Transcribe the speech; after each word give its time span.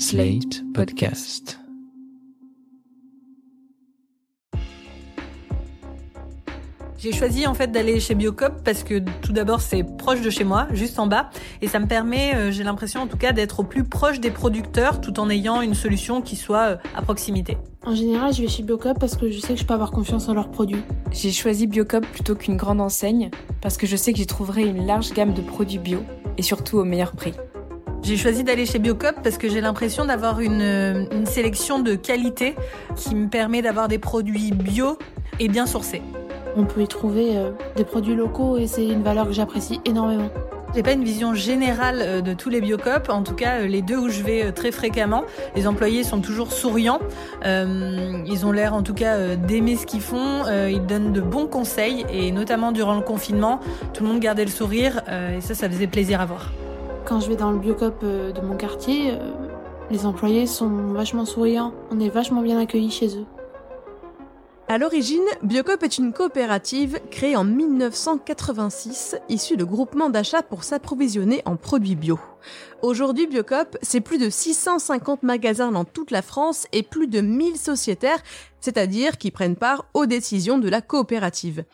Slate 0.00 0.62
Podcast. 0.74 1.58
J'ai 6.98 7.10
choisi 7.12 7.48
en 7.48 7.54
fait 7.54 7.72
d'aller 7.72 7.98
chez 7.98 8.14
Biocop 8.14 8.62
parce 8.64 8.84
que 8.84 9.00
tout 9.22 9.32
d'abord 9.32 9.60
c'est 9.60 9.82
proche 9.82 10.20
de 10.20 10.30
chez 10.30 10.44
moi, 10.44 10.68
juste 10.72 11.00
en 11.00 11.08
bas, 11.08 11.30
et 11.62 11.66
ça 11.66 11.80
me 11.80 11.86
permet, 11.86 12.32
euh, 12.36 12.52
j'ai 12.52 12.62
l'impression 12.62 13.00
en 13.00 13.08
tout 13.08 13.16
cas, 13.16 13.32
d'être 13.32 13.58
au 13.58 13.64
plus 13.64 13.82
proche 13.82 14.20
des 14.20 14.30
producteurs 14.30 15.00
tout 15.00 15.18
en 15.18 15.28
ayant 15.30 15.62
une 15.62 15.74
solution 15.74 16.22
qui 16.22 16.36
soit 16.36 16.68
euh, 16.68 16.76
à 16.94 17.02
proximité. 17.02 17.58
En 17.84 17.96
général, 17.96 18.32
je 18.32 18.42
vais 18.42 18.48
chez 18.48 18.62
Biocop 18.62 19.00
parce 19.00 19.16
que 19.16 19.32
je 19.32 19.40
sais 19.40 19.54
que 19.54 19.60
je 19.60 19.66
peux 19.66 19.74
avoir 19.74 19.90
confiance 19.90 20.28
en 20.28 20.34
leurs 20.34 20.52
produits. 20.52 20.84
J'ai 21.10 21.32
choisi 21.32 21.66
Biocop 21.66 22.06
plutôt 22.06 22.36
qu'une 22.36 22.56
grande 22.56 22.80
enseigne 22.80 23.30
parce 23.60 23.76
que 23.76 23.88
je 23.88 23.96
sais 23.96 24.12
que 24.12 24.18
j'y 24.18 24.28
trouverai 24.28 24.64
une 24.64 24.86
large 24.86 25.12
gamme 25.12 25.34
de 25.34 25.40
produits 25.40 25.78
bio 25.78 26.04
et 26.36 26.42
surtout 26.42 26.78
au 26.78 26.84
meilleur 26.84 27.16
prix. 27.16 27.34
J'ai 28.02 28.16
choisi 28.16 28.44
d'aller 28.44 28.64
chez 28.64 28.78
Biocop 28.78 29.16
parce 29.22 29.38
que 29.38 29.48
j'ai 29.48 29.60
l'impression 29.60 30.06
d'avoir 30.06 30.40
une, 30.40 31.06
une 31.12 31.26
sélection 31.26 31.78
de 31.78 31.94
qualité 31.94 32.54
qui 32.96 33.14
me 33.14 33.28
permet 33.28 33.60
d'avoir 33.62 33.88
des 33.88 33.98
produits 33.98 34.50
bio 34.52 34.98
et 35.40 35.48
bien 35.48 35.66
sourcés. 35.66 36.02
On 36.56 36.64
peut 36.64 36.82
y 36.82 36.88
trouver 36.88 37.36
euh, 37.36 37.50
des 37.76 37.84
produits 37.84 38.14
locaux 38.14 38.56
et 38.56 38.66
c'est 38.66 38.86
une 38.86 39.02
valeur 39.02 39.26
que 39.26 39.32
j'apprécie 39.32 39.80
énormément. 39.84 40.30
J'ai 40.74 40.82
pas 40.82 40.92
une 40.92 41.04
vision 41.04 41.32
générale 41.34 41.98
euh, 42.00 42.20
de 42.20 42.34
tous 42.34 42.50
les 42.50 42.60
biocop, 42.60 43.08
en 43.08 43.22
tout 43.22 43.34
cas 43.34 43.60
euh, 43.60 43.66
les 43.66 43.80
deux 43.80 43.96
où 43.96 44.10
je 44.10 44.22
vais 44.22 44.52
très 44.52 44.70
fréquemment. 44.70 45.24
Les 45.56 45.66
employés 45.66 46.04
sont 46.04 46.20
toujours 46.20 46.52
souriants, 46.52 47.00
euh, 47.44 48.22
ils 48.26 48.44
ont 48.44 48.52
l'air 48.52 48.74
en 48.74 48.82
tout 48.82 48.94
cas 48.94 49.36
d'aimer 49.36 49.76
ce 49.76 49.86
qu'ils 49.86 50.02
font, 50.02 50.44
ils 50.68 50.84
donnent 50.84 51.12
de 51.12 51.20
bons 51.20 51.46
conseils 51.46 52.04
et 52.12 52.32
notamment 52.32 52.72
durant 52.72 52.94
le 52.94 53.00
confinement, 53.00 53.60
tout 53.94 54.02
le 54.02 54.10
monde 54.10 54.20
gardait 54.20 54.44
le 54.44 54.50
sourire 54.50 55.02
et 55.08 55.40
ça, 55.40 55.54
ça 55.54 55.68
faisait 55.68 55.86
plaisir 55.86 56.20
à 56.20 56.26
voir. 56.26 56.50
Quand 57.08 57.20
je 57.20 57.28
vais 57.30 57.36
dans 57.36 57.52
le 57.52 57.58
biocop 57.58 58.04
de 58.04 58.40
mon 58.42 58.54
quartier, 58.54 59.14
les 59.90 60.04
employés 60.04 60.46
sont 60.46 60.92
vachement 60.92 61.24
souriants, 61.24 61.72
on 61.90 61.98
est 62.00 62.10
vachement 62.10 62.42
bien 62.42 62.60
accueillis 62.60 62.90
chez 62.90 63.16
eux. 63.16 63.24
À 64.68 64.76
l'origine, 64.76 65.24
Biocop 65.42 65.82
est 65.82 65.96
une 65.96 66.12
coopérative 66.12 67.00
créée 67.10 67.34
en 67.34 67.44
1986, 67.44 69.16
issue 69.30 69.56
de 69.56 69.64
groupements 69.64 70.10
d'achat 70.10 70.42
pour 70.42 70.64
s'approvisionner 70.64 71.40
en 71.46 71.56
produits 71.56 71.96
bio. 71.96 72.20
Aujourd'hui, 72.82 73.26
Biocop, 73.26 73.78
c'est 73.80 74.02
plus 74.02 74.18
de 74.18 74.28
650 74.28 75.22
magasins 75.22 75.72
dans 75.72 75.86
toute 75.86 76.10
la 76.10 76.20
France 76.20 76.66
et 76.72 76.82
plus 76.82 77.06
de 77.06 77.22
1000 77.22 77.56
sociétaires, 77.56 78.22
c'est-à-dire 78.60 79.16
qui 79.16 79.30
prennent 79.30 79.56
part 79.56 79.86
aux 79.94 80.04
décisions 80.04 80.58
de 80.58 80.68
la 80.68 80.82
coopérative. 80.82 81.64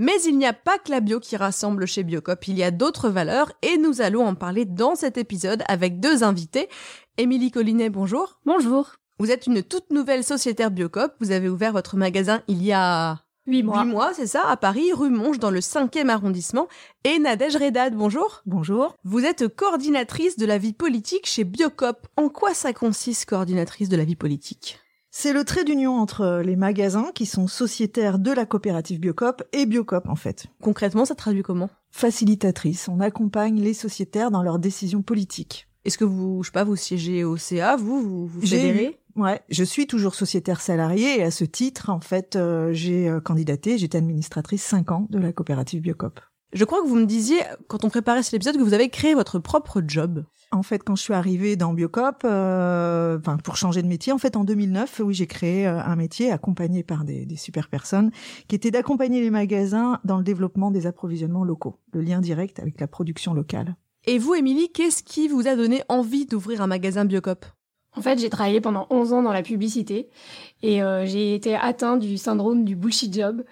Mais 0.00 0.22
il 0.24 0.38
n'y 0.38 0.46
a 0.46 0.52
pas 0.52 0.78
que 0.78 0.92
la 0.92 1.00
bio 1.00 1.18
qui 1.18 1.36
rassemble 1.36 1.84
chez 1.84 2.04
Biocop, 2.04 2.46
il 2.46 2.56
y 2.56 2.62
a 2.62 2.70
d'autres 2.70 3.08
valeurs 3.08 3.50
et 3.62 3.78
nous 3.78 4.00
allons 4.00 4.24
en 4.24 4.36
parler 4.36 4.64
dans 4.64 4.94
cet 4.94 5.18
épisode 5.18 5.64
avec 5.66 5.98
deux 5.98 6.22
invités. 6.22 6.68
Émilie 7.16 7.50
Collinet, 7.50 7.90
bonjour. 7.90 8.38
Bonjour. 8.46 8.92
Vous 9.18 9.32
êtes 9.32 9.48
une 9.48 9.64
toute 9.64 9.90
nouvelle 9.90 10.22
sociétaire 10.22 10.70
Biocop. 10.70 11.14
Vous 11.18 11.32
avez 11.32 11.48
ouvert 11.48 11.72
votre 11.72 11.96
magasin 11.96 12.42
il 12.46 12.62
y 12.62 12.72
a 12.72 13.24
huit 13.48 13.64
mois. 13.64 13.82
Huit 13.82 13.90
mois, 13.90 14.14
c'est 14.14 14.28
ça, 14.28 14.48
à 14.48 14.56
Paris, 14.56 14.92
rue 14.92 15.10
Monge, 15.10 15.40
dans 15.40 15.50
le 15.50 15.58
5e 15.58 16.10
arrondissement. 16.10 16.68
Et 17.02 17.18
Nadège 17.18 17.56
Redad, 17.56 17.96
bonjour. 17.96 18.42
Bonjour. 18.46 18.94
Vous 19.02 19.24
êtes 19.24 19.48
coordinatrice 19.48 20.36
de 20.36 20.46
la 20.46 20.58
vie 20.58 20.74
politique 20.74 21.26
chez 21.26 21.42
Biocop. 21.42 22.06
En 22.16 22.28
quoi 22.28 22.54
ça 22.54 22.72
consiste, 22.72 23.28
coordinatrice 23.28 23.88
de 23.88 23.96
la 23.96 24.04
vie 24.04 24.14
politique? 24.14 24.78
C'est 25.10 25.32
le 25.32 25.44
trait 25.44 25.64
d'union 25.64 25.96
entre 25.96 26.42
les 26.44 26.56
magasins 26.56 27.10
qui 27.14 27.26
sont 27.26 27.46
sociétaires 27.46 28.18
de 28.18 28.30
la 28.30 28.46
coopérative 28.46 29.00
Biocop 29.00 29.42
et 29.52 29.66
Biocop 29.66 30.08
en 30.08 30.16
fait. 30.16 30.46
Concrètement, 30.62 31.04
ça 31.04 31.14
traduit 31.14 31.42
comment? 31.42 31.70
Facilitatrice. 31.90 32.88
On 32.88 33.00
accompagne 33.00 33.60
les 33.60 33.74
sociétaires 33.74 34.30
dans 34.30 34.42
leurs 34.42 34.58
décisions 34.58 35.02
politiques. 35.02 35.68
Est-ce 35.84 35.96
que 35.96 36.04
vous, 36.04 36.42
je 36.42 36.48
sais 36.48 36.52
pas, 36.52 36.64
vous 36.64 36.76
siégez 36.76 37.24
au 37.24 37.36
CA, 37.36 37.76
vous, 37.76 38.02
vous, 38.02 38.26
vous 38.26 38.40
fédérez? 38.46 38.98
Ouais, 39.16 39.40
je 39.48 39.64
suis 39.64 39.86
toujours 39.86 40.14
sociétaire 40.14 40.60
salariée 40.60 41.18
et 41.18 41.22
à 41.24 41.30
ce 41.30 41.44
titre, 41.44 41.90
en 41.90 42.00
fait, 42.00 42.36
euh, 42.36 42.72
j'ai 42.72 43.08
euh, 43.08 43.20
candidaté, 43.20 43.78
j'étais 43.78 43.98
administratrice 43.98 44.62
5 44.62 44.92
ans 44.92 45.06
de 45.10 45.18
la 45.18 45.32
coopérative 45.32 45.80
Biocop. 45.80 46.20
Je 46.52 46.64
crois 46.64 46.82
que 46.82 46.88
vous 46.88 46.96
me 46.96 47.04
disiez, 47.04 47.40
quand 47.66 47.84
on 47.84 47.90
préparait 47.90 48.22
cet 48.22 48.34
épisode, 48.34 48.56
que 48.56 48.62
vous 48.62 48.72
avez 48.72 48.88
créé 48.88 49.14
votre 49.14 49.38
propre 49.38 49.82
job. 49.86 50.24
En 50.50 50.62
fait, 50.62 50.82
quand 50.82 50.96
je 50.96 51.02
suis 51.02 51.12
arrivée 51.12 51.56
dans 51.56 51.74
Biocop, 51.74 52.22
euh, 52.24 53.18
enfin 53.18 53.36
pour 53.36 53.58
changer 53.58 53.82
de 53.82 53.86
métier, 53.86 54.14
en 54.14 54.18
fait 54.18 54.34
en 54.34 54.44
2009, 54.44 55.02
oui, 55.04 55.12
j'ai 55.12 55.26
créé 55.26 55.66
un 55.66 55.94
métier 55.94 56.32
accompagné 56.32 56.82
par 56.82 57.04
des, 57.04 57.26
des 57.26 57.36
super 57.36 57.68
personnes, 57.68 58.10
qui 58.48 58.56
était 58.56 58.70
d'accompagner 58.70 59.20
les 59.20 59.30
magasins 59.30 60.00
dans 60.04 60.16
le 60.16 60.24
développement 60.24 60.70
des 60.70 60.86
approvisionnements 60.86 61.44
locaux, 61.44 61.76
le 61.92 62.00
lien 62.00 62.20
direct 62.20 62.60
avec 62.60 62.80
la 62.80 62.86
production 62.86 63.34
locale. 63.34 63.76
Et 64.06 64.18
vous, 64.18 64.34
Émilie, 64.34 64.70
qu'est-ce 64.72 65.02
qui 65.02 65.28
vous 65.28 65.48
a 65.48 65.54
donné 65.54 65.82
envie 65.90 66.24
d'ouvrir 66.24 66.62
un 66.62 66.66
magasin 66.66 67.04
Biocop? 67.04 67.44
En 67.98 68.00
fait, 68.00 68.20
j'ai 68.20 68.30
travaillé 68.30 68.60
pendant 68.60 68.86
11 68.90 69.12
ans 69.12 69.22
dans 69.22 69.32
la 69.32 69.42
publicité 69.42 70.08
et 70.62 70.84
euh, 70.84 71.04
j'ai 71.04 71.34
été 71.34 71.56
atteint 71.56 71.96
du 71.96 72.16
syndrome 72.16 72.64
du 72.64 72.76
bullshit 72.76 73.12
job, 73.12 73.42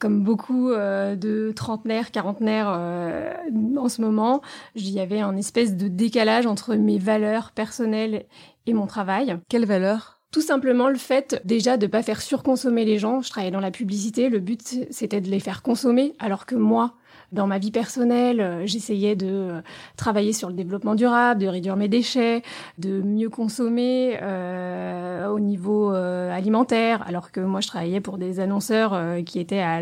comme 0.00 0.24
beaucoup 0.24 0.70
euh, 0.70 1.14
de 1.14 1.52
trentenaires, 1.54 2.10
quarantenaires 2.10 2.72
euh, 2.76 3.32
en 3.78 3.88
ce 3.88 4.02
moment. 4.02 4.42
Il 4.74 4.90
y 4.90 4.98
avait 4.98 5.20
un 5.20 5.36
espèce 5.36 5.76
de 5.76 5.86
décalage 5.86 6.46
entre 6.46 6.74
mes 6.74 6.98
valeurs 6.98 7.52
personnelles 7.52 8.26
et 8.66 8.74
mon 8.74 8.88
travail. 8.88 9.38
Quelles 9.48 9.66
valeurs? 9.66 10.18
Tout 10.32 10.40
simplement 10.40 10.88
le 10.88 10.98
fait 10.98 11.40
déjà 11.44 11.76
de 11.76 11.86
pas 11.86 12.02
faire 12.02 12.20
surconsommer 12.20 12.84
les 12.84 12.98
gens. 12.98 13.20
Je 13.20 13.30
travaillais 13.30 13.52
dans 13.52 13.60
la 13.60 13.70
publicité, 13.70 14.30
le 14.30 14.40
but 14.40 14.80
c'était 14.90 15.20
de 15.20 15.30
les 15.30 15.40
faire 15.40 15.62
consommer, 15.62 16.14
alors 16.18 16.44
que 16.44 16.56
moi, 16.56 16.94
dans 17.32 17.46
ma 17.46 17.58
vie 17.58 17.70
personnelle, 17.70 18.40
euh, 18.40 18.66
j'essayais 18.66 19.16
de 19.16 19.26
euh, 19.26 19.60
travailler 19.96 20.32
sur 20.32 20.48
le 20.48 20.54
développement 20.54 20.94
durable, 20.94 21.40
de 21.40 21.46
réduire 21.46 21.76
mes 21.76 21.88
déchets, 21.88 22.42
de 22.78 23.00
mieux 23.00 23.30
consommer 23.30 24.18
euh, 24.20 25.26
au 25.28 25.40
niveau 25.40 25.92
euh, 25.92 26.30
alimentaire, 26.30 27.02
alors 27.06 27.32
que 27.32 27.40
moi 27.40 27.60
je 27.60 27.68
travaillais 27.68 28.00
pour 28.00 28.18
des 28.18 28.38
annonceurs 28.38 29.22
qui 29.24 29.40
étaient 29.40 29.60
à 29.60 29.80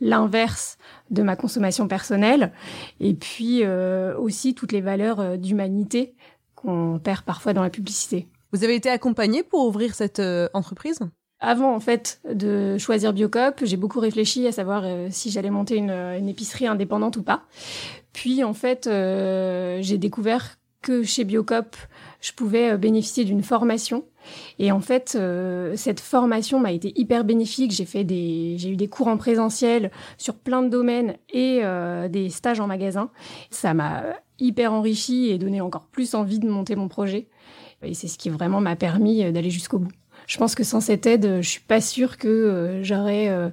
l'inverse 0.00 0.78
de 1.10 1.22
ma 1.22 1.36
consommation 1.36 1.88
personnelle, 1.88 2.52
et 3.00 3.14
puis 3.14 3.66
aussi 3.66 4.54
toutes 4.54 4.72
les 4.72 4.80
valeurs 4.80 5.38
d'humanité 5.38 6.14
qu'on 6.54 7.00
perd 7.02 7.22
parfois 7.22 7.52
dans 7.52 7.62
la 7.62 7.70
publicité. 7.70 8.28
Vous 8.52 8.64
avez 8.64 8.74
été 8.74 8.90
accompagné 8.90 9.42
pour 9.42 9.66
ouvrir 9.66 9.94
cette 9.94 10.22
entreprise? 10.52 11.00
Avant 11.40 11.74
en 11.74 11.80
fait 11.80 12.20
de 12.28 12.78
choisir 12.78 13.12
Biocop, 13.12 13.60
j'ai 13.62 13.76
beaucoup 13.76 14.00
réfléchi 14.00 14.46
à 14.46 14.52
savoir 14.52 14.82
euh, 14.84 15.08
si 15.10 15.30
j'allais 15.30 15.50
monter 15.50 15.76
une, 15.76 15.90
une, 15.90 16.28
épicerie 16.28 16.66
indépendante 16.66 17.16
ou 17.16 17.22
pas. 17.22 17.42
Puis 18.12 18.42
en 18.42 18.54
fait, 18.54 18.86
euh, 18.86 19.78
j'ai 19.80 19.98
découvert 19.98 20.58
que 20.82 21.04
chez 21.04 21.24
Biocop, 21.24 21.76
je 22.20 22.32
pouvais 22.32 22.72
euh, 22.72 22.76
bénéficier 22.76 23.24
d'une 23.24 23.42
formation. 23.42 24.04
Et 24.58 24.72
en 24.72 24.80
fait, 24.80 25.16
cette 25.76 26.00
formation 26.00 26.60
m'a 26.60 26.72
été 26.72 26.92
hyper 27.00 27.24
bénéfique. 27.24 27.70
J'ai 27.70 27.86
fait 27.86 28.04
des, 28.04 28.56
j'ai 28.58 28.68
eu 28.68 28.76
des 28.76 28.88
cours 28.88 29.06
en 29.06 29.16
présentiel 29.16 29.90
sur 30.18 30.34
plein 30.34 30.60
de 30.60 30.68
domaines 30.68 31.16
et 31.32 31.62
des 32.10 32.28
stages 32.28 32.60
en 32.60 32.66
magasin. 32.66 33.08
Ça 33.48 33.72
m'a 33.72 34.02
hyper 34.38 34.74
enrichi 34.74 35.30
et 35.30 35.38
donné 35.38 35.62
encore 35.62 35.86
plus 35.86 36.14
envie 36.14 36.40
de 36.40 36.46
monter 36.46 36.76
mon 36.76 36.88
projet. 36.88 37.28
Et 37.82 37.94
c'est 37.94 38.08
ce 38.08 38.18
qui 38.18 38.28
vraiment 38.28 38.60
m'a 38.60 38.76
permis 38.76 39.32
d'aller 39.32 39.48
jusqu'au 39.48 39.78
bout 39.78 39.92
je 40.28 40.36
pense 40.36 40.54
que 40.54 40.62
sans 40.62 40.80
cette 40.80 41.06
aide, 41.06 41.40
je 41.40 41.48
suis 41.48 41.62
pas 41.62 41.80
sûre 41.80 42.18
que 42.18 42.28
euh, 42.28 42.84
j'aurais, 42.84 43.30
euh, 43.30 43.48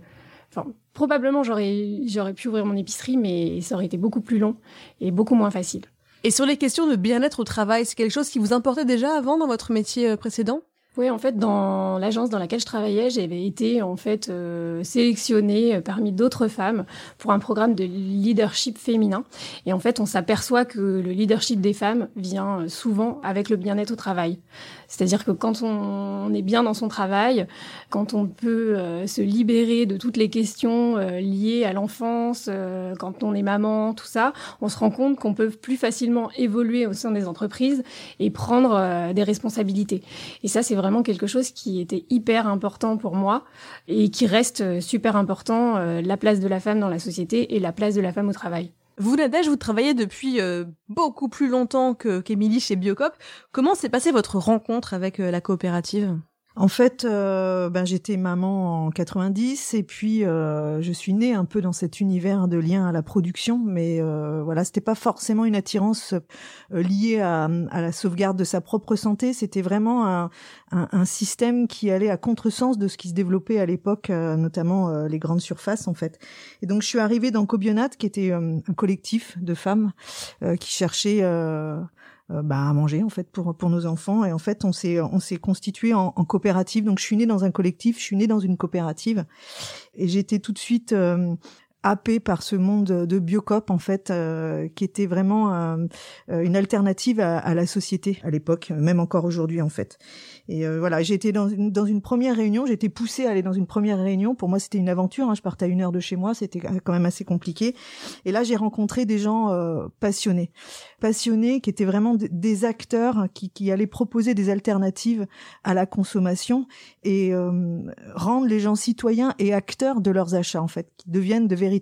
enfin, 0.51 0.67
probablement 0.93 1.41
j'aurais, 1.41 2.01
j'aurais 2.05 2.33
pu 2.33 2.49
ouvrir 2.49 2.65
mon 2.65 2.75
épicerie, 2.75 3.17
mais 3.17 3.61
ça 3.61 3.75
aurait 3.75 3.85
été 3.85 3.97
beaucoup 3.97 4.21
plus 4.21 4.37
long 4.37 4.57
et 4.99 5.09
beaucoup 5.09 5.35
moins 5.35 5.49
facile. 5.51 5.85
Et 6.25 6.31
sur 6.31 6.45
les 6.45 6.57
questions 6.57 6.85
de 6.85 6.97
bien-être 6.97 7.39
au 7.39 7.43
travail, 7.45 7.85
c'est 7.85 7.95
quelque 7.95 8.11
chose 8.11 8.29
qui 8.29 8.39
vous 8.39 8.51
importait 8.51 8.83
déjà 8.83 9.15
avant 9.15 9.37
dans 9.37 9.47
votre 9.47 9.71
métier 9.71 10.09
euh, 10.09 10.17
précédent? 10.17 10.61
Oui, 10.97 11.09
en 11.09 11.17
fait, 11.17 11.37
dans 11.37 11.97
l'agence 11.97 12.29
dans 12.29 12.39
laquelle 12.39 12.59
je 12.59 12.65
travaillais, 12.65 13.09
j'avais 13.09 13.45
été 13.45 13.81
en 13.81 13.95
fait 13.95 14.29
euh, 14.29 14.83
sélectionnée 14.83 15.81
parmi 15.81 16.11
d'autres 16.11 16.47
femmes 16.47 16.85
pour 17.17 17.31
un 17.31 17.39
programme 17.39 17.75
de 17.75 17.83
leadership 17.83 18.77
féminin. 18.77 19.23
Et 19.65 19.73
en 19.73 19.79
fait, 19.79 19.99
on 19.99 20.05
s'aperçoit 20.05 20.65
que 20.65 20.79
le 20.79 21.11
leadership 21.11 21.59
des 21.59 21.73
femmes 21.73 22.07
vient 22.15 22.67
souvent 22.67 23.19
avec 23.23 23.49
le 23.49 23.57
bien-être 23.57 23.91
au 23.91 23.95
travail. 23.95 24.39
C'est-à-dire 24.87 25.25
que 25.25 25.31
quand 25.31 25.61
on 25.61 26.33
est 26.33 26.41
bien 26.41 26.63
dans 26.63 26.73
son 26.73 26.87
travail, 26.87 27.47
quand 27.89 28.13
on 28.13 28.27
peut 28.27 28.77
euh, 28.77 29.07
se 29.07 29.21
libérer 29.21 29.85
de 29.85 29.97
toutes 29.97 30.17
les 30.17 30.29
questions 30.29 30.97
euh, 30.97 31.19
liées 31.19 31.65
à 31.65 31.73
l'enfance, 31.73 32.47
euh, 32.49 32.95
quand 32.95 33.23
on 33.23 33.33
est 33.33 33.41
maman, 33.41 33.93
tout 33.93 34.05
ça, 34.05 34.33
on 34.61 34.69
se 34.69 34.77
rend 34.77 34.91
compte 34.91 35.17
qu'on 35.17 35.33
peut 35.33 35.49
plus 35.49 35.77
facilement 35.77 36.29
évoluer 36.37 36.85
au 36.85 36.93
sein 36.93 37.11
des 37.11 37.27
entreprises 37.27 37.83
et 38.19 38.29
prendre 38.29 39.13
des 39.13 39.23
responsabilités. 39.23 40.01
Et 40.43 40.47
ça, 40.47 40.63
c'est 40.63 40.75
vraiment 40.75 40.84
quelque 41.03 41.27
chose 41.27 41.51
qui 41.51 41.79
était 41.79 42.05
hyper 42.09 42.47
important 42.47 42.97
pour 42.97 43.15
moi 43.15 43.43
et 43.87 44.09
qui 44.09 44.27
reste 44.27 44.79
super 44.81 45.15
important, 45.15 45.77
la 45.79 46.17
place 46.17 46.39
de 46.39 46.47
la 46.47 46.59
femme 46.59 46.79
dans 46.79 46.89
la 46.89 46.99
société 46.99 47.55
et 47.55 47.59
la 47.59 47.71
place 47.71 47.95
de 47.95 48.01
la 48.01 48.11
femme 48.11 48.29
au 48.29 48.33
travail. 48.33 48.71
Vous, 48.97 49.17
Nadège, 49.17 49.49
vous 49.49 49.57
travaillez 49.57 49.93
depuis 49.93 50.39
euh, 50.39 50.63
beaucoup 50.87 51.27
plus 51.27 51.49
longtemps 51.49 51.93
qu'Émilie 51.95 52.61
chez 52.61 52.77
Biocop. 52.77 53.13
Comment 53.51 53.75
s'est 53.75 53.89
passée 53.89 54.11
votre 54.11 54.37
rencontre 54.37 54.93
avec 54.93 55.19
euh, 55.19 55.31
la 55.31 55.41
coopérative? 55.41 56.17
En 56.57 56.69
fait, 56.69 57.03
euh, 57.03 57.69
ben, 57.69 57.85
j'étais 57.85 58.15
maman 58.15 58.85
en 58.85 58.89
90 58.89 59.73
et 59.73 59.83
puis 59.83 60.23
euh, 60.23 60.81
je 60.81 60.93
suis 60.93 61.13
née 61.13 61.33
un 61.33 61.43
peu 61.43 61.59
dans 61.59 61.73
cet 61.73 61.99
univers 61.99 62.47
de 62.47 62.57
lien 62.57 62.87
à 62.87 62.93
la 62.93 63.03
production, 63.03 63.59
mais 63.59 63.99
euh, 63.99 64.41
voilà, 64.41 64.63
c'était 64.63 64.79
pas 64.79 64.95
forcément 64.95 65.43
une 65.43 65.55
attirance 65.55 66.13
euh, 66.13 66.81
liée 66.81 67.19
à, 67.19 67.49
à, 67.71 67.81
la 67.81 67.91
sauvegarde 67.91 68.37
de 68.37 68.45
sa 68.45 68.61
propre 68.61 68.95
santé. 68.95 69.33
C'était 69.33 69.61
vraiment 69.61 70.07
un, 70.07 70.29
un, 70.71 70.87
un, 70.93 71.03
système 71.03 71.67
qui 71.67 71.91
allait 71.91 72.09
à 72.09 72.15
contresens 72.15 72.77
de 72.77 72.87
ce 72.87 72.95
qui 72.97 73.09
se 73.09 73.13
développait 73.13 73.59
à 73.59 73.65
l'époque, 73.65 74.09
euh, 74.09 74.37
notamment 74.37 75.05
les 75.07 75.19
grandes 75.19 75.41
surfaces 75.41 75.89
en 75.89 75.93
fait. 75.93 76.19
Et 76.61 76.67
donc 76.67 76.83
je 76.83 76.87
suis 76.87 76.99
arrivée 76.99 77.31
dans 77.31 77.45
Cobionat, 77.45 77.89
qui 77.89 78.05
était 78.05 78.31
un 78.31 78.61
collectif 78.75 79.37
de 79.41 79.53
femmes 79.53 79.91
qui 80.59 80.71
cherchaient 80.71 81.21
euh, 82.31 82.41
bah, 82.41 82.67
à 82.67 82.73
manger 82.73 83.03
en 83.03 83.09
fait 83.09 83.29
pour 83.29 83.55
pour 83.55 83.69
nos 83.69 83.85
enfants. 83.85 84.25
Et 84.25 84.31
en 84.31 84.37
fait 84.37 84.65
on 84.65 84.71
s'est 84.71 84.99
on 84.99 85.19
s'est 85.19 85.37
constitué 85.37 85.93
en, 85.93 86.13
en, 86.15 86.25
coopérative. 86.25 86.83
Donc 86.83 86.99
je 86.99 87.03
suis 87.03 87.17
née 87.17 87.25
dans 87.25 87.43
un 87.43 87.51
collectif 87.51 87.97
je 87.99 88.03
suis 88.03 88.15
née 88.15 88.27
dans 88.27 88.39
une 88.39 88.57
coopérative. 88.57 89.25
Et 89.93 90.07
j'étais 90.07 90.39
tout 90.39 90.51
de 90.51 90.57
suite 90.57 90.93
euh, 90.93 91.35
happée 91.85 92.19
par 92.19 92.41
ce 92.41 92.55
monde 92.55 93.05
de 93.05 93.19
biocop 93.19 93.69
en 93.69 93.77
fait 93.77 94.09
euh, 94.09 94.67
qui 94.73 94.83
était 94.83 95.05
vraiment 95.05 95.53
euh, 95.53 95.77
une 96.27 96.55
alternative 96.55 97.19
à, 97.19 97.37
à, 97.37 97.53
la 97.53 97.67
société 97.67 98.19
à 98.23 98.31
l'époque 98.31 98.71
même 98.75 98.99
encore 98.99 99.23
aujourd'hui 99.23 99.61
en 99.61 99.69
fait 99.69 99.99
et 100.47 100.65
euh, 100.65 100.79
voilà, 100.79 101.01
j'ai 101.01 101.15
été 101.15 101.31
dans 101.31 101.49
une, 101.49 101.71
dans 101.71 101.85
une 101.85 102.01
première 102.01 102.35
réunion, 102.35 102.65
j'ai 102.65 102.73
été 102.73 102.89
poussée 102.89 103.25
à 103.25 103.31
aller 103.31 103.41
dans 103.41 103.53
une 103.53 103.65
première 103.65 103.97
réunion. 103.97 104.35
Pour 104.35 104.47
moi, 104.47 104.59
c'était 104.59 104.77
une 104.77 104.89
aventure. 104.89 105.29
Hein. 105.29 105.33
Je 105.35 105.41
partais 105.41 105.65
à 105.65 105.67
une 105.67 105.81
heure 105.81 105.91
de 105.91 105.99
chez 105.99 106.15
moi, 106.15 106.33
c'était 106.33 106.59
quand 106.59 106.93
même 106.93 107.05
assez 107.05 107.25
compliqué. 107.25 107.75
Et 108.25 108.31
là, 108.31 108.43
j'ai 108.43 108.55
rencontré 108.55 109.05
des 109.05 109.17
gens 109.17 109.51
euh, 109.51 109.87
passionnés, 109.99 110.51
passionnés 110.99 111.61
qui 111.61 111.69
étaient 111.69 111.85
vraiment 111.85 112.15
des 112.15 112.65
acteurs 112.65 113.27
qui, 113.33 113.49
qui 113.49 113.71
allaient 113.71 113.87
proposer 113.87 114.35
des 114.35 114.49
alternatives 114.49 115.25
à 115.63 115.73
la 115.73 115.85
consommation 115.85 116.67
et 117.03 117.33
euh, 117.33 117.81
rendre 118.13 118.47
les 118.47 118.59
gens 118.59 118.75
citoyens 118.75 119.33
et 119.39 119.53
acteurs 119.53 119.99
de 119.99 120.11
leurs 120.11 120.35
achats 120.35 120.61
en 120.61 120.67
fait, 120.67 120.91
qui 120.97 121.09
deviennent 121.09 121.47
de 121.47 121.55
véritables 121.55 121.74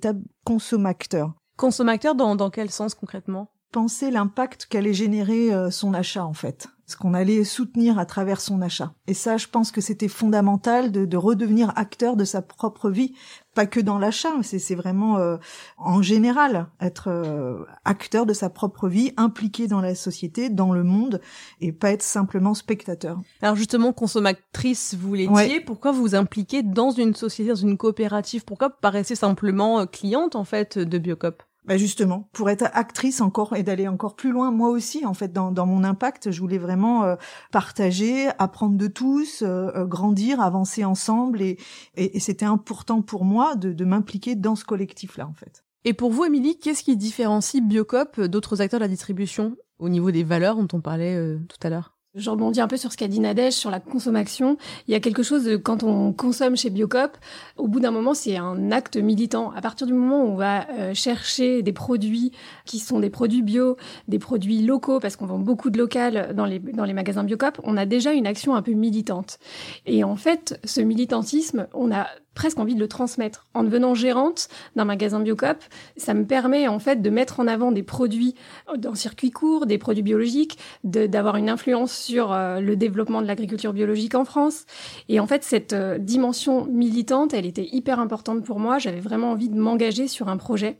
consommateurs. 0.43 1.33
Consommateurs 1.57 2.15
dans, 2.15 2.35
dans 2.35 2.49
quel 2.49 2.69
sens 2.69 2.95
concrètement? 2.95 3.51
Penser 3.71 4.11
l'impact 4.11 4.67
qu'allait 4.67 4.93
générer 4.93 5.53
euh, 5.53 5.71
son 5.71 5.93
achat 5.93 6.25
en 6.25 6.33
fait 6.33 6.67
ce 6.85 6.97
qu'on 6.97 7.13
allait 7.13 7.43
soutenir 7.43 7.97
à 7.97 8.05
travers 8.05 8.41
son 8.41 8.61
achat. 8.61 8.93
Et 9.07 9.13
ça, 9.13 9.37
je 9.37 9.47
pense 9.47 9.71
que 9.71 9.81
c'était 9.81 10.07
fondamental 10.07 10.91
de, 10.91 11.05
de, 11.05 11.17
redevenir 11.17 11.71
acteur 11.75 12.15
de 12.15 12.25
sa 12.25 12.41
propre 12.41 12.89
vie, 12.89 13.13
pas 13.53 13.65
que 13.65 13.79
dans 13.79 13.99
l'achat, 13.99 14.31
c'est 14.41 14.75
vraiment 14.75 15.17
euh, 15.17 15.37
en 15.77 16.01
général 16.01 16.67
être 16.81 17.09
euh, 17.09 17.65
acteur 17.85 18.25
de 18.25 18.33
sa 18.33 18.49
propre 18.49 18.89
vie, 18.89 19.13
impliqué 19.15 19.67
dans 19.67 19.81
la 19.81 19.95
société, 19.95 20.49
dans 20.49 20.73
le 20.73 20.83
monde, 20.83 21.21
et 21.61 21.71
pas 21.71 21.91
être 21.91 22.03
simplement 22.03 22.53
spectateur. 22.53 23.21
Alors 23.41 23.55
justement, 23.55 23.93
consommatrice, 23.93 24.95
vous 24.95 25.13
l'étiez, 25.13 25.33
ouais. 25.33 25.59
pourquoi 25.59 25.91
vous 25.91 26.01
vous 26.01 26.15
impliquez 26.15 26.63
dans 26.63 26.91
une 26.91 27.15
société, 27.15 27.49
dans 27.49 27.55
une 27.55 27.77
coopérative? 27.77 28.43
Pourquoi 28.43 28.69
vous 28.69 28.75
paraissez 28.81 29.15
simplement 29.15 29.81
euh, 29.81 29.85
cliente 29.85 30.35
en 30.35 30.43
fait 30.43 30.77
de 30.77 30.97
Biocop? 30.97 31.43
Bah 31.65 31.77
justement, 31.77 32.29
pour 32.33 32.49
être 32.49 32.65
actrice 32.73 33.21
encore 33.21 33.55
et 33.55 33.63
d'aller 33.63 33.87
encore 33.87 34.15
plus 34.15 34.31
loin, 34.31 34.51
moi 34.51 34.69
aussi, 34.69 35.05
en 35.05 35.13
fait, 35.13 35.31
dans, 35.31 35.51
dans 35.51 35.65
mon 35.65 35.83
impact, 35.83 36.31
je 36.31 36.39
voulais 36.39 36.57
vraiment 36.57 37.03
euh, 37.03 37.15
partager, 37.51 38.27
apprendre 38.37 38.77
de 38.77 38.87
tous, 38.87 39.41
euh, 39.41 39.71
euh, 39.75 39.85
grandir, 39.85 40.41
avancer 40.41 40.83
ensemble, 40.83 41.41
et, 41.41 41.57
et, 41.95 42.19
c'était 42.19 42.45
important 42.45 43.01
pour 43.01 43.23
moi 43.23 43.55
de, 43.55 43.71
de 43.71 43.85
m'impliquer 43.85 44.35
dans 44.35 44.55
ce 44.55 44.65
collectif-là, 44.65 45.27
en 45.27 45.33
fait. 45.33 45.63
Et 45.85 45.93
pour 45.93 46.11
vous, 46.11 46.25
Émilie, 46.25 46.59
qu'est-ce 46.59 46.83
qui 46.83 46.97
différencie 46.97 47.63
Biocop 47.63 48.19
d'autres 48.21 48.61
acteurs 48.61 48.79
de 48.79 48.85
la 48.85 48.89
distribution 48.89 49.55
au 49.79 49.89
niveau 49.89 50.11
des 50.11 50.23
valeurs 50.23 50.55
dont 50.55 50.77
on 50.77 50.81
parlait 50.81 51.37
tout 51.49 51.57
à 51.61 51.69
l'heure? 51.69 51.97
Je 52.15 52.29
rebondis 52.29 52.61
un 52.61 52.67
peu 52.67 52.77
sur 52.77 52.91
ce 52.91 52.97
qu'a 52.97 53.07
dit 53.07 53.19
Nadège 53.19 53.53
sur 53.53 53.71
la 53.71 53.79
consommation. 53.79 54.57
Il 54.87 54.91
y 54.91 54.95
a 54.95 54.99
quelque 54.99 55.23
chose 55.23 55.45
de, 55.45 55.57
quand 55.57 55.83
on 55.83 56.13
consomme 56.13 56.55
chez 56.55 56.69
Biocop, 56.69 57.17
au 57.57 57.67
bout 57.67 57.79
d'un 57.79 57.91
moment, 57.91 58.13
c'est 58.13 58.37
un 58.37 58.71
acte 58.71 58.97
militant. 58.97 59.51
À 59.51 59.61
partir 59.61 59.87
du 59.87 59.93
moment 59.93 60.23
où 60.23 60.27
on 60.27 60.35
va 60.35 60.69
euh, 60.69 60.93
chercher 60.93 61.63
des 61.63 61.73
produits 61.73 62.31
qui 62.65 62.79
sont 62.79 62.99
des 62.99 63.09
produits 63.09 63.41
bio, 63.41 63.77
des 64.07 64.19
produits 64.19 64.61
locaux, 64.61 64.99
parce 64.99 65.15
qu'on 65.15 65.25
vend 65.25 65.39
beaucoup 65.39 65.71
de 65.71 65.77
local 65.77 66.33
dans 66.35 66.45
les, 66.45 66.59
dans 66.59 66.85
les 66.85 66.93
magasins 66.93 67.23
Biocop, 67.23 67.59
on 67.63 67.77
a 67.77 67.85
déjà 67.85 68.13
une 68.13 68.27
action 68.27 68.53
un 68.53 68.61
peu 68.61 68.73
militante. 68.73 69.39
Et 69.85 70.03
en 70.03 70.15
fait, 70.15 70.59
ce 70.63 70.81
militantisme, 70.81 71.67
on 71.73 71.91
a 71.91 72.07
presque 72.33 72.59
envie 72.59 72.75
de 72.75 72.79
le 72.79 72.87
transmettre. 72.87 73.45
En 73.53 73.63
devenant 73.63 73.93
gérante 73.93 74.49
d'un 74.75 74.85
magasin 74.85 75.19
Biocop, 75.19 75.57
ça 75.97 76.13
me 76.13 76.25
permet 76.25 76.67
en 76.67 76.79
fait 76.79 77.01
de 77.01 77.09
mettre 77.09 77.39
en 77.39 77.47
avant 77.47 77.71
des 77.71 77.83
produits 77.83 78.35
en 78.67 78.95
circuit 78.95 79.31
court, 79.31 79.65
des 79.65 79.77
produits 79.77 80.03
biologiques, 80.03 80.57
d'avoir 80.83 81.37
une 81.37 81.49
influence 81.49 81.91
sur 81.91 82.31
euh, 82.31 82.59
le 82.59 82.75
développement 82.75 83.21
de 83.21 83.27
l'agriculture 83.27 83.73
biologique 83.73 84.15
en 84.15 84.25
France. 84.25 84.65
Et 85.09 85.19
en 85.19 85.27
fait, 85.27 85.43
cette 85.43 85.73
euh, 85.73 85.97
dimension 85.97 86.65
militante, 86.65 87.33
elle 87.33 87.45
était 87.45 87.67
hyper 87.71 87.99
importante 87.99 88.43
pour 88.43 88.59
moi. 88.59 88.79
J'avais 88.79 88.99
vraiment 88.99 89.31
envie 89.31 89.49
de 89.49 89.57
m'engager 89.57 90.07
sur 90.07 90.29
un 90.29 90.37
projet. 90.37 90.77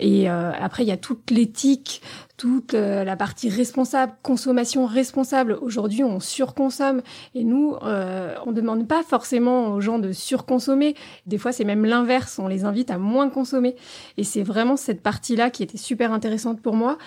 Et 0.00 0.30
euh, 0.30 0.52
après, 0.58 0.82
il 0.82 0.88
y 0.88 0.92
a 0.92 0.96
toute 0.96 1.30
l'éthique, 1.30 2.02
toute 2.36 2.74
euh, 2.74 3.04
la 3.04 3.16
partie 3.16 3.48
responsable, 3.48 4.12
consommation 4.22 4.86
responsable. 4.86 5.58
Aujourd'hui, 5.62 6.04
on 6.04 6.20
surconsomme 6.20 7.02
et 7.34 7.44
nous, 7.44 7.76
euh, 7.82 8.34
on 8.44 8.52
demande 8.52 8.86
pas 8.86 9.02
forcément 9.02 9.72
aux 9.72 9.80
gens 9.80 9.98
de 9.98 10.12
surconsommer. 10.12 10.94
Des 11.26 11.38
fois, 11.38 11.52
c'est 11.52 11.64
même 11.64 11.84
l'inverse. 11.84 12.38
On 12.38 12.48
les 12.48 12.64
invite 12.64 12.90
à 12.90 12.98
moins 12.98 13.30
consommer. 13.30 13.76
Et 14.16 14.24
c'est 14.24 14.42
vraiment 14.42 14.76
cette 14.76 15.02
partie-là 15.02 15.50
qui 15.50 15.62
était 15.62 15.78
super 15.78 16.12
intéressante 16.12 16.60
pour 16.60 16.74
moi. 16.74 16.98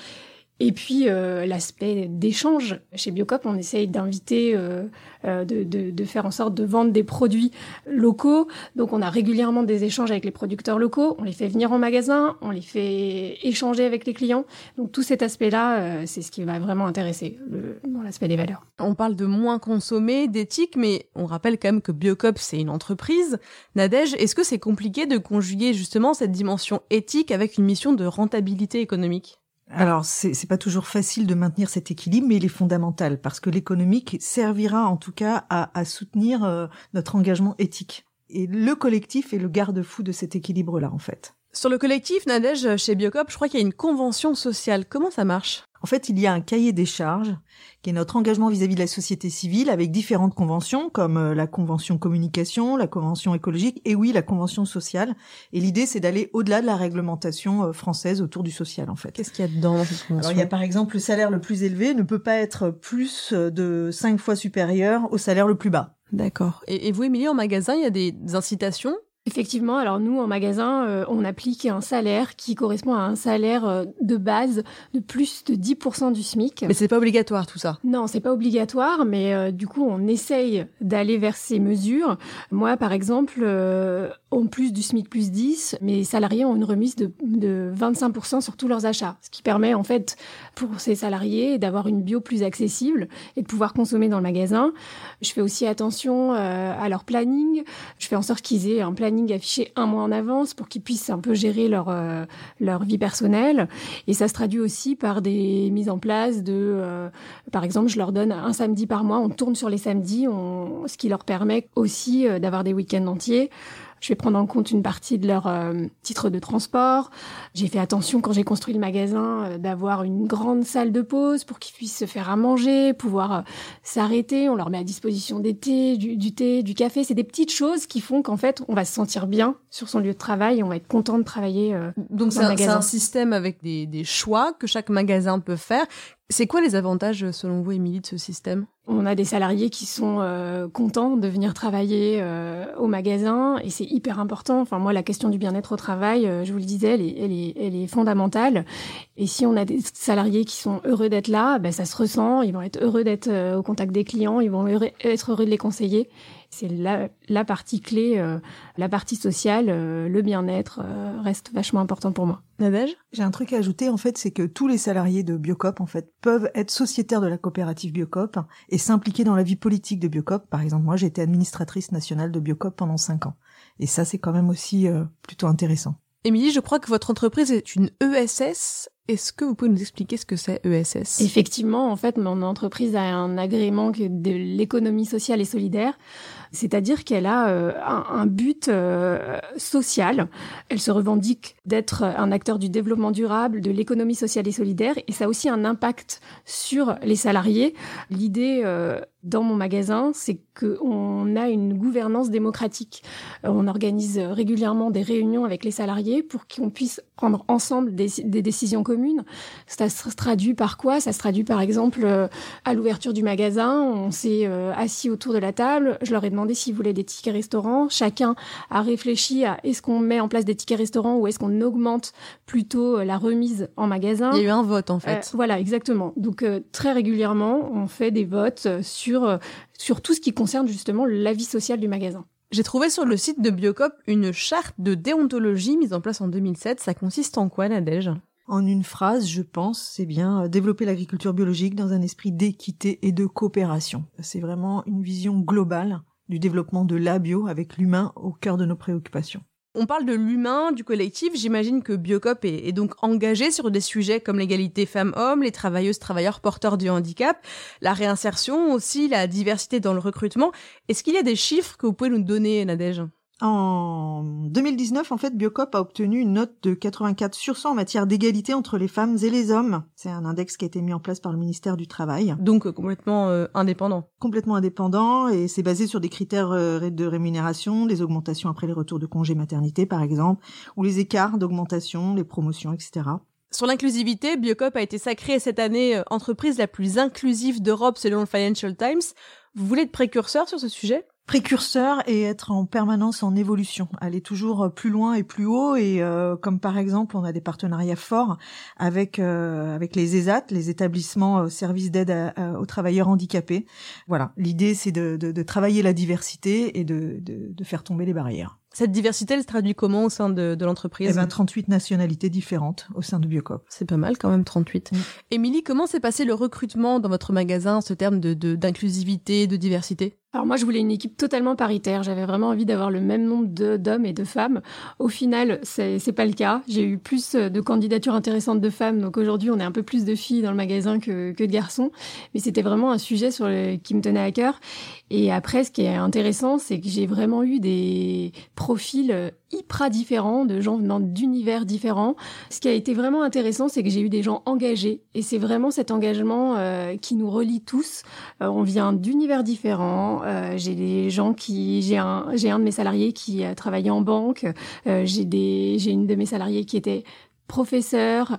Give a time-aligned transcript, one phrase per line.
[0.62, 2.80] Et puis euh, l'aspect d'échange.
[2.94, 4.84] Chez Biocop, on essaye d'inviter, euh,
[5.24, 7.52] euh, de, de, de, faire en sorte de vendre des produits
[7.88, 8.48] locaux.
[8.76, 11.16] Donc on a régulièrement des échanges avec les producteurs locaux.
[11.18, 14.46] On les fait venir en magasin, on les fait échanger avec les clients.
[14.78, 18.36] Donc tout cet aspect-là, euh, c'est ce qui va vraiment intéresser le, dans l'aspect des
[18.36, 18.66] valeurs.
[18.80, 22.70] On parle de moins consommer, d'éthique, mais on rappelle quand même que Biocop, c'est une
[22.70, 23.40] entreprise.
[23.76, 28.06] Nadège, est-ce que c'est compliqué de conjuguer justement cette dimension éthique avec une mission de
[28.06, 29.40] rentabilité économique?
[29.72, 33.52] Alors, c'est pas toujours facile de maintenir cet équilibre, mais il est fondamental parce que
[33.52, 38.06] l'économique servira en tout cas à, à soutenir euh, notre engagement éthique.
[38.30, 41.36] Et le collectif est le garde-fou de cet équilibre-là, en fait.
[41.52, 44.86] Sur le collectif, Nadège, chez Biocop, je crois qu'il y a une convention sociale.
[44.86, 45.64] Comment ça marche?
[45.82, 47.36] En fait, il y a un cahier des charges
[47.82, 51.34] qui est notre engagement vis-à-vis -vis de la société civile avec différentes conventions comme euh,
[51.34, 55.16] la convention communication, la convention écologique et oui, la convention sociale.
[55.54, 59.12] Et l'idée, c'est d'aller au-delà de la réglementation euh, française autour du social, en fait.
[59.14, 60.30] Qu'est-ce qu'il y a dedans cette convention?
[60.30, 62.70] Alors, il y a par exemple le salaire le plus élevé ne peut pas être
[62.70, 65.96] plus de cinq fois supérieur au salaire le plus bas.
[66.12, 66.62] D'accord.
[66.68, 68.96] Et, et vous, Émilie, en magasin, il y a des incitations?
[69.30, 73.64] Effectivement, alors nous en magasin, euh, on applique un salaire qui correspond à un salaire
[73.70, 74.64] euh, de base
[74.96, 76.66] de plus de 10% du SMIC.
[76.68, 77.78] Mais c'est pas obligatoire tout ça.
[77.84, 82.18] Non, c'est pas obligatoire, mais euh, du coup on essaye d'aller vers ces mesures.
[82.50, 83.46] Moi, par exemple,
[84.32, 88.58] en plus du SMIC plus 10, mes salariés ont une remise de, de 25% sur
[88.58, 90.18] tous leurs achats, ce qui permet en fait
[90.56, 94.74] pour ces salariés d'avoir une bio plus accessible et de pouvoir consommer dans le magasin.
[95.22, 97.64] Je fais aussi attention à leur planning.
[98.00, 100.82] Je fais en sorte qu'ils aient un planning affiché un mois en avance pour qu'ils
[100.82, 102.26] puissent un peu gérer leur euh,
[102.60, 103.68] leur vie personnelle.
[104.08, 107.10] Et ça se traduit aussi par des mises en place de euh,
[107.52, 110.26] par exemple je leur donne un samedi par mois on tourne sur les samedis
[110.86, 113.50] ce qui leur permet aussi euh, d'avoir des week-ends entiers
[114.02, 117.12] Je vais prendre en compte une partie de leur euh, titre de transport.
[117.54, 121.44] J'ai fait attention quand j'ai construit le magasin euh, d'avoir une grande salle de pause
[121.44, 123.42] pour qu'ils puissent se faire à manger, pouvoir euh,
[123.84, 124.50] s'arrêter.
[124.50, 127.04] On leur met à disposition des thés, du, du thé, du café.
[127.04, 130.00] C'est des petites choses qui font qu'en fait, on va se sentir bien sur son
[130.00, 131.78] lieu de travail et on va être content de travailler.
[132.10, 135.86] Donc c'est un, un, système avec des, des choix que chaque magasin peut faire.
[136.32, 138.68] C'est quoi les avantages, selon vous, Émilie, de ce système?
[138.86, 143.72] On a des salariés qui sont euh, contents de venir travailler euh, au magasin et
[143.72, 144.62] c'est hyper important.
[144.62, 147.16] Enfin, moi, la question du bien-être au travail, euh, je vous le disais, elle est,
[147.18, 148.66] elle, est, elle est, fondamentale.
[149.18, 152.44] Et si on a des salariés qui sont heureux d'être là, ben, ça se ressent.
[152.44, 155.58] Ils vont être heureux d'être au contact des clients, ils vont être heureux de les
[155.58, 156.10] conseiller.
[156.52, 158.40] C'est la, la, partie clé, euh,
[158.78, 162.42] la partie sociale, euh, le bien-être euh, reste vachement important pour moi.
[162.58, 162.96] Nadège?
[163.14, 165.86] J'ai un truc à ajouter en fait, c'est que tous les salariés de Biocop en
[165.86, 168.40] fait peuvent être sociétaires de la coopérative Biocop
[168.70, 170.50] et s'impliquer dans la vie politique de Biocop.
[170.50, 173.36] Par exemple, moi j'ai été administratrice nationale de Biocop pendant cinq ans.
[173.80, 174.88] Et ça c'est quand même aussi
[175.22, 175.96] plutôt intéressant.
[176.26, 178.90] Émilie, je crois que votre entreprise est une ESS.
[179.10, 182.96] Est-ce que vous pouvez nous expliquer ce que c'est ESS Effectivement, en fait, mon entreprise
[182.96, 185.98] a un agrément de l'économie sociale et solidaire,
[186.52, 190.28] c'est-à-dire qu'elle a euh, un, but euh, social.
[190.70, 195.12] Elle se revendique d'être un acteur du développement durable, de l'économie sociale et solidaire, et
[195.12, 197.74] ça a aussi un impact sur les salariés.
[198.12, 203.04] L'idée euh, dans mon magasin, c'est qu'on a une gouvernance démocratique.
[203.44, 208.42] On organise régulièrement des réunions avec les salariés pour qu'on puisse prendre ensemble des, des,
[208.42, 208.99] décisions communes.
[209.68, 211.00] Ça se traduit par quoi?
[211.00, 212.28] Ça se traduit par exemple euh,
[212.66, 216.30] à l'ouverture du magasin, on s'est euh, assis autour de la table, je leur ai
[216.30, 217.90] demandé s'ils voulaient des tickets restaurants.
[217.90, 218.36] Chacun
[218.70, 222.14] a réfléchi à est-ce qu'on met en place des tickets restaurants ou est-ce qu'on augmente
[222.46, 224.32] plutôt euh, la remise en magasin.
[224.34, 225.32] Il y a eu un vote en fait.
[225.34, 226.14] voilà, exactement.
[226.16, 229.40] Donc très régulièrement, on fait des votes sur
[229.78, 232.26] sur tout ce qui concerne justement la vie sociale du magasin.
[232.52, 236.28] J'ai trouvé sur le site de Biocop une charte de déontologie mise en place en
[236.28, 236.80] 2007.
[236.80, 238.10] Ça consiste en quoi, Nadège?
[238.50, 243.00] En une phrase, je pense, c'est bien euh, développer l'agriculture biologique dans un esprit d'équité
[243.04, 244.06] et de coopération.
[244.20, 248.66] C'est vraiment une vision globale du développement de la bio avec l'humain au cœur de
[248.66, 249.42] nos préoccupations.
[249.76, 251.36] On parle de l'humain, du collectif.
[251.36, 256.40] J'imagine que Biocop est, donc engagé sur des sujets comme l'égalité femmes-hommes, les travailleuses, travailleurs
[256.40, 257.38] porteurs de handicap,
[257.82, 260.52] la réinsertion aussi, la diversité dans le recrutement.
[260.88, 263.04] Est-ce qu'il y a des chiffres que vous pouvez nous donner, Nadège?
[263.42, 268.06] En 2019, en fait, Biocop a obtenu une note de 84 sur 100 en matière
[268.06, 269.84] d'égalité entre les femmes et les hommes.
[269.96, 272.36] C'est un index qui a été mis en place par le ministère du Travail.
[272.40, 274.10] Donc euh, complètement euh, indépendant.
[274.20, 278.74] Complètement indépendant et c'est basé sur des critères euh, de rémunération, les augmentations après les
[278.74, 283.06] retours de congé maternité par exemple, ou les écarts d'augmentation, les promotions, etc.
[283.52, 288.26] Sur l'inclusivité, Biocop a été sacrée cette année entreprise la plus inclusive d'Europe selon le
[288.26, 289.02] Financial Times.
[289.56, 291.06] Vous voulez être précurseur sur ce sujet?
[291.30, 296.02] Précurseur et être en permanence en évolution, aller toujours plus loin et plus haut et
[296.02, 298.40] euh, comme par exemple on a des partenariats forts
[298.78, 303.68] avec euh, avec les ESAT, les établissements euh, services d'aide aux travailleurs handicapés.
[304.08, 308.06] Voilà, l'idée c'est de, de, de, travailler la diversité et de, de, de faire tomber
[308.06, 308.58] les barrières.
[308.72, 311.10] Cette diversité, elle se traduit comment au sein de, de l'entreprise?
[311.12, 313.66] Eh ben, 38 nationalités différentes au sein de Biocop.
[313.68, 314.92] C'est pas mal quand même, 38.
[314.92, 314.98] Mm.
[315.32, 320.19] Émilie, comment s'est passé le recrutement dans votre magasin, ce terme de d'inclusivité, de, diversité?
[320.32, 322.04] Alors moi, je voulais une équipe totalement paritaire.
[322.04, 324.62] J'avais vraiment envie d'avoir le même nombre d'hommes et de femmes.
[325.00, 326.62] Au final, c'est pas le cas.
[326.68, 329.02] J'ai eu plus de candidatures intéressantes de femmes.
[329.02, 331.92] Donc aujourd'hui, on est un peu plus de filles dans le magasin que, de garçons.
[332.36, 334.60] Mais c'était vraiment un sujet sur le, qui me tenait à cœur.
[335.10, 340.46] Et après, ce qui est intéressant, c'est que j'ai vraiment eu des profils hyper différents,
[340.46, 342.16] de gens venant d'univers différents.
[342.50, 345.02] Ce qui a été vraiment intéressant, c'est que j'ai eu des gens engagés.
[345.14, 348.04] Et c'est vraiment cet engagement euh, qui nous relie tous.
[348.42, 350.22] Euh, on vient d'univers différents.
[350.56, 354.02] j'ai des gens qui, j'ai un, j'ai un de mes salariés qui a travaillé en
[354.02, 354.46] banque.
[354.86, 357.04] j'ai des, j'ai une de mes salariés qui était
[357.48, 358.38] professeur,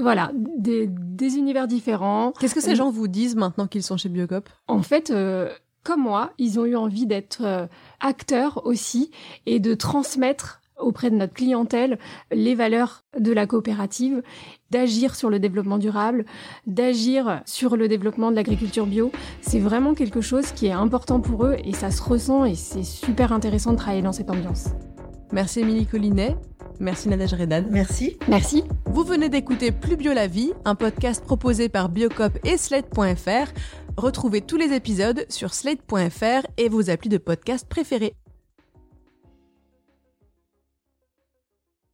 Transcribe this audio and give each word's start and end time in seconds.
voilà, 0.00 0.30
des, 0.58 0.86
des, 0.88 1.36
univers 1.36 1.66
différents. 1.66 2.32
Qu'est-ce 2.38 2.54
que 2.54 2.60
ces 2.60 2.76
gens 2.76 2.90
vous 2.90 3.08
disent 3.08 3.36
maintenant 3.36 3.66
qu'ils 3.66 3.82
sont 3.82 3.96
chez 3.96 4.08
Biocop? 4.08 4.48
En 4.68 4.82
fait, 4.82 5.12
comme 5.86 6.02
moi, 6.02 6.32
ils 6.36 6.58
ont 6.58 6.64
eu 6.64 6.74
envie 6.74 7.06
d'être 7.06 7.42
euh, 7.44 7.66
acteurs 8.00 8.66
aussi 8.66 9.12
et 9.46 9.60
de 9.60 9.72
transmettre 9.74 10.60
auprès 10.80 11.10
de 11.10 11.14
notre 11.14 11.32
clientèle 11.32 11.98
les 12.32 12.56
valeurs 12.56 13.04
de 13.16 13.32
la 13.32 13.46
coopérative, 13.46 14.20
d'agir 14.72 15.14
sur 15.14 15.30
le 15.30 15.38
développement 15.38 15.78
durable, 15.78 16.26
d'agir 16.66 17.40
sur 17.46 17.76
le 17.76 17.86
développement 17.86 18.32
de 18.32 18.36
l'agriculture 18.36 18.84
bio. 18.84 19.12
C'est 19.40 19.60
vraiment 19.60 19.94
quelque 19.94 20.20
chose 20.20 20.50
qui 20.50 20.66
est 20.66 20.72
important 20.72 21.20
pour 21.20 21.46
eux 21.46 21.56
et 21.64 21.72
ça 21.72 21.92
se 21.92 22.02
ressent 22.02 22.44
et 22.44 22.56
c'est 22.56 22.82
super 22.82 23.32
intéressant 23.32 23.70
de 23.70 23.78
travailler 23.78 24.02
dans 24.02 24.12
cette 24.12 24.28
ambiance. 24.28 24.70
Merci 25.30 25.60
Émilie 25.60 25.86
Collinet. 25.86 26.36
Merci 26.80 27.08
Nadège 27.08 27.34
Redan. 27.34 27.64
Merci. 27.70 28.18
Merci. 28.28 28.64
Vous 28.86 29.04
venez 29.04 29.28
d'écouter 29.28 29.72
Plus 29.72 29.96
Bio 29.96 30.12
la 30.12 30.26
vie, 30.26 30.52
un 30.64 30.74
podcast 30.74 31.24
proposé 31.24 31.68
par 31.68 31.88
Biocop 31.88 32.38
et 32.44 32.56
Slate.fr. 32.56 33.52
Retrouvez 33.96 34.42
tous 34.42 34.56
les 34.56 34.74
épisodes 34.74 35.24
sur 35.28 35.54
slate.fr 35.54 36.46
et 36.58 36.68
vos 36.68 36.90
applis 36.90 37.08
de 37.08 37.18
podcast 37.18 37.66
préférés. 37.68 38.14